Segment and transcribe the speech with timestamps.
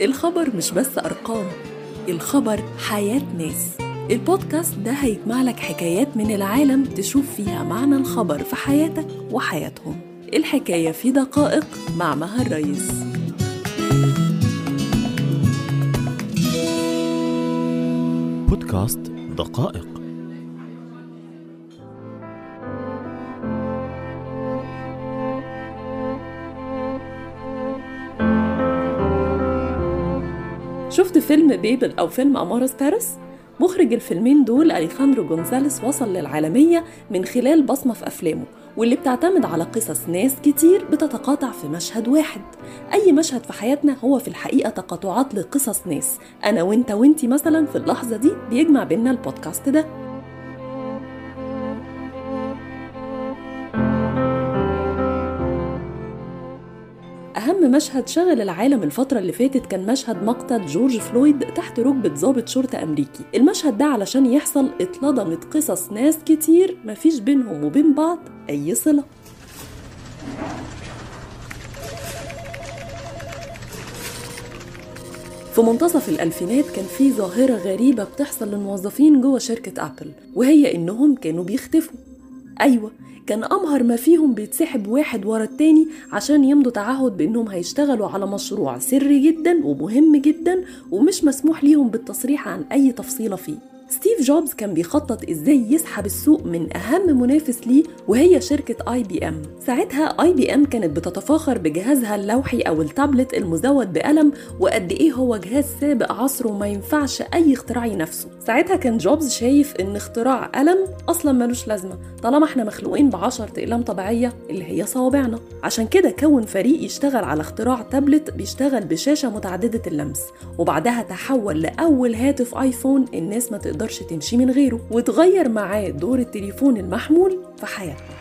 [0.00, 1.46] الخبر مش بس أرقام
[2.08, 3.76] الخبر حياة ناس.
[4.10, 10.00] البودكاست ده هيجمع لك حكايات من العالم تشوف فيها معنى الخبر في حياتك وحياتهم.
[10.34, 11.66] الحكاية في دقائق
[11.96, 12.90] مع مها الرئيس
[18.48, 18.98] بودكاست
[19.38, 19.91] دقائق.
[31.12, 33.08] شفت فيلم بيبل أو فيلم أمارس باريس؟
[33.60, 38.44] مخرج الفيلمين دول أليخاندرو جونزاليس وصل للعالمية من خلال بصمة في أفلامه
[38.76, 42.40] واللي بتعتمد على قصص ناس كتير بتتقاطع في مشهد واحد.
[42.92, 46.18] أي مشهد في حياتنا هو في الحقيقة تقاطعات لقصص ناس.
[46.44, 49.86] أنا وإنت وإنتي مثلا في اللحظة دي بيجمع بينا البودكاست ده.
[57.72, 62.82] مشهد شغل العالم الفترة اللي فاتت كان مشهد مقتل جورج فلويد تحت ركبة ضابط شرطة
[62.82, 63.24] أمريكي.
[63.34, 68.18] المشهد ده علشان يحصل اتلضمت قصص ناس كتير مفيش بينهم وبين بعض
[68.50, 69.04] أي صلة.
[75.54, 81.44] في منتصف الألفينات كان في ظاهرة غريبة بتحصل للموظفين جوه شركة أبل وهي إنهم كانوا
[81.44, 82.11] بيختفوا.
[82.62, 82.90] أيوة
[83.26, 88.78] كان أمهر ما فيهم بيتسحب واحد ورا التاني عشان يمضوا تعهد بإنهم هيشتغلوا على مشروع
[88.78, 93.71] سري جدا ومهم جدا ومش مسموح ليهم بالتصريح عن أي تفصيلة فيه.
[93.92, 99.28] ستيف جوبز كان بيخطط إزاي يسحب السوق من أهم منافس ليه وهي شركة اي بي
[99.28, 105.12] ام ساعتها اي بي ام كانت بتتفاخر بجهازها اللوحي أو التابلت المزود بقلم وقد إيه
[105.12, 108.28] هو جهاز سابق عصره وما ينفعش أي اختراع ينافسه.
[108.46, 113.82] ساعتها كان جوبز شايف إن اختراع قلم أصلا ملوش لازمة طالما إحنا مخلوقين بعشر أقلام
[113.82, 115.38] طبيعية اللي هي صوابعنا.
[115.62, 120.20] عشان كده كون فريق يشتغل على اختراع تابلت بيشتغل بشاشة متعددة اللمس
[120.58, 126.18] وبعدها تحول لأول هاتف آيفون الناس ما تقدر تقدرش تمشي من غيره وتغير معاه دور
[126.18, 128.16] التليفون المحمول في حياتنا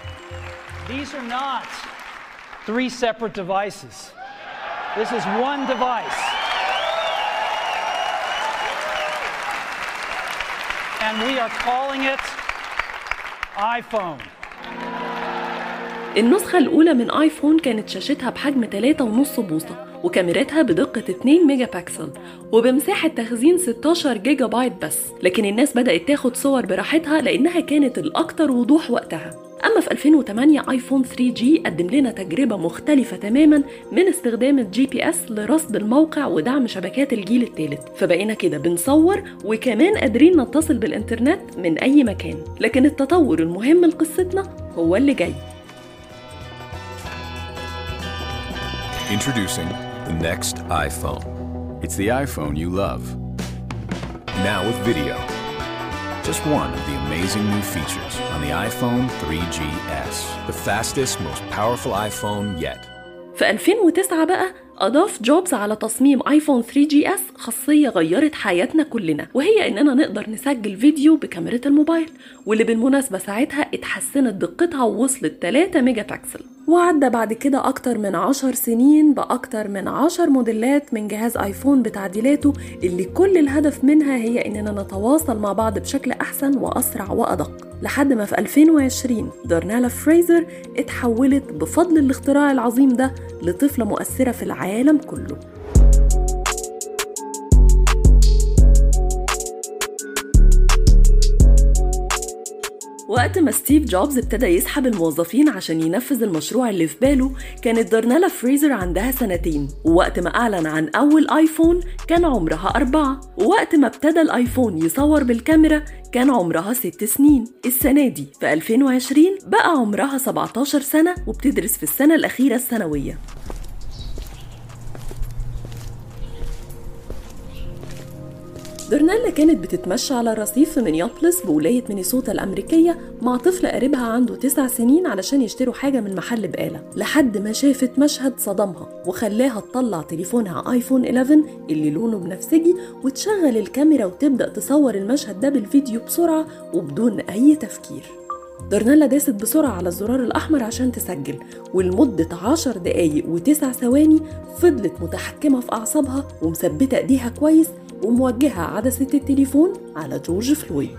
[0.88, 1.68] These are not
[2.66, 3.96] three separate devices.
[4.98, 6.20] This is one device.
[11.06, 12.24] And we are calling it
[13.58, 14.22] iPhone.
[16.18, 22.10] النسخة الأولى من آيفون كانت شاشتها بحجم 3.5 بوصة وكاميرتها بدقة 2 ميجا بكسل
[22.52, 24.98] وبمساحة تخزين 16 جيجا بايت بس.
[25.24, 29.32] لكن الناس بدأت تاخد صور براحتها لأنها كانت الأكثر وضوح وقتها.
[29.66, 35.76] أما في 2008 آيفون 3G قدم لنا تجربة مختلفة تماما من استخدام ال GPS لرصد
[35.76, 42.38] الموقع ودعم شبكات الجيل الثالث فبقينا كده بنصور وكمان قادرين نتصل بالإنترنت من أي مكان.
[42.60, 44.44] لكن التطور المهم لقصتنا
[44.76, 45.34] هو اللي جاي.
[49.12, 50.56] Introducing next
[50.88, 51.24] iPhone.
[51.84, 53.04] It's the iPhone you love.
[54.50, 55.16] Now with video.
[56.24, 60.16] Just one of the amazing new features on the iPhone 3GS,
[60.48, 62.88] the fastest, most powerful iPhone yet.
[63.36, 69.94] في 2009 بقى أضاف جوبز على تصميم آيفون 3GS خاصية غيرت حياتنا كلنا وهي إننا
[69.94, 72.10] نقدر نسجل فيديو بكاميرا الموبايل
[72.46, 76.40] واللي بالمناسبة ساعتها اتحسنت دقتها ووصلت 3 ميجا بكسل
[76.72, 82.54] وعدى بعد كده أكتر من 10 سنين بأكتر من 10 موديلات من جهاز آيفون بتعديلاته
[82.84, 87.52] اللي كل الهدف منها هي إننا نتواصل مع بعض بشكل أحسن وأسرع وأدق.
[87.82, 90.46] لحد ما في 2020 دارنالا فريزر
[90.78, 95.38] اتحولت بفضل الاختراع العظيم ده لطفلة مؤثرة في العالم كله.
[103.12, 108.28] وقت ما ستيف جوبز ابتدى يسحب الموظفين عشان ينفذ المشروع اللي في باله كانت دارنالا
[108.28, 109.68] فريزر عندها سنتين.
[109.86, 113.22] ووقت ما أعلن عن أول آيفون كان عمرها أربعة.
[113.38, 117.46] ووقت ما ابتدى الآيفون يصور بالكاميرا كان عمرها ست سنين.
[117.66, 123.18] السنة دي في 2020 بقى عمرها 17 سنة وبتدرس في السنة الأخيرة الثانوية
[128.92, 134.68] درنالا كانت بتتمشى على الرصيف في مينيابوليس بولاية مينيسوتا الأمريكية مع طفل قريبها عنده تسع
[134.68, 136.84] سنين علشان يشتروا حاجة من محل بقالة.
[136.96, 144.06] لحد ما شافت مشهد صدمها وخلاها تطلع تليفونها آيفون 11 اللي لونه بنفسجي وتشغل الكاميرا
[144.06, 148.04] وتبدأ تصور المشهد ده بالفيديو بسرعة وبدون أي تفكير.
[148.70, 151.40] درنالا داست بسرعة على الزرار الأحمر عشان تسجل
[151.74, 154.20] ولمدة عشر دقايق وتسع ثواني
[154.58, 157.68] فضلت متحكمة في أعصابها ومثبتة إيديها كويس
[158.04, 160.98] وموجهة عدسة التليفون على جورج فلويد.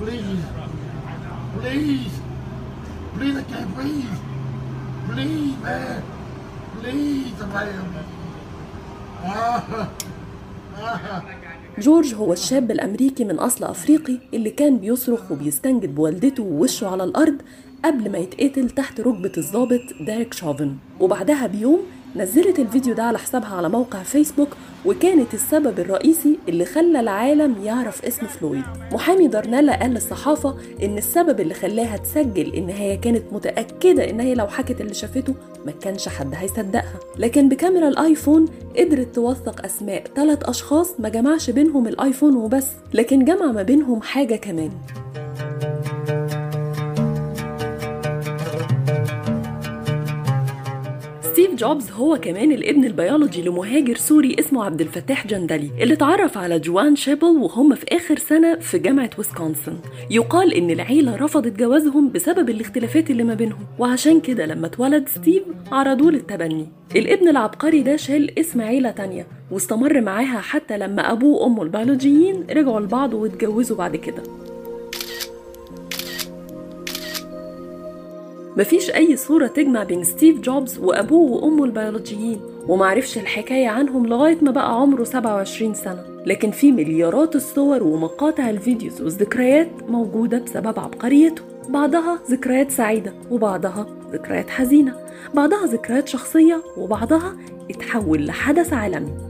[0.00, 0.68] Please.
[11.78, 17.36] جورج هو الشاب الأمريكي من أصل أفريقي اللي كان بيصرخ وبيستنجد بوالدته ووشه على الأرض
[17.84, 20.76] قبل ما يتقتل تحت ركبة الضابط ديريك شوفن.
[21.00, 21.80] وبعدها بيوم
[22.16, 24.48] نزلت الفيديو ده على حسابها على موقع فيسبوك
[24.86, 28.62] وكانت السبب الرئيسي اللي خلى العالم يعرف اسم فلويد.
[28.92, 34.34] محامي دارنيلا قال للصحافة إن السبب اللي خلاها تسجل إن هي كانت متأكدة إن هي
[34.34, 35.34] لو حكت اللي شافته
[35.66, 36.94] ما كانش حد هيصدقها.
[37.18, 38.46] لكن بكاميرا الآيفون
[38.78, 44.36] قدرت توثق أسماء ثلاث أشخاص ما جمعش بينهم الآيفون وبس لكن جمع ما بينهم حاجة
[44.36, 44.70] كمان.
[51.38, 56.58] ستيف جوبز هو كمان الابن البيولوجي لمهاجر سوري اسمه عبد الفتاح جندلي اللي اتعرف على
[56.58, 59.78] جوان شيبل وهم في آخر سنة في جامعة ويسكونسن.
[60.10, 65.42] يقال إن العيلة رفضت جوازهم بسبب الاختلافات اللي ما بينهم وعشان كده لما اتولد ستيف
[65.72, 66.66] عرضوه للتبني.
[66.96, 72.80] الابن العبقري ده شال اسم عيلة تانية واستمر معاها حتى لما أبوه وأمه البيولوجيين رجعوا
[72.80, 74.22] لبعض واتجوزوا بعد كده.
[78.56, 84.50] مفيش أي صورة تجمع بين ستيف جوبز وأبوه وأمه البيولوجيين ومعرفش الحكاية عنهم لغاية ما
[84.50, 86.04] بقى عمره 27 سنة.
[86.26, 91.42] لكن في مليارات الصور ومقاطع ال videos والذكريات موجودة بسبب عبقريته.
[91.68, 94.94] بعضها ذكريات سعيدة وبعضها ذكريات حزينة.
[95.34, 97.36] بعضها ذكريات شخصية وبعضها
[97.70, 99.27] اتحول لحدث عالمي.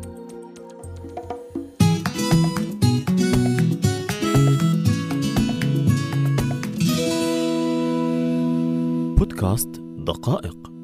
[9.49, 10.78] بودكاست دقائق.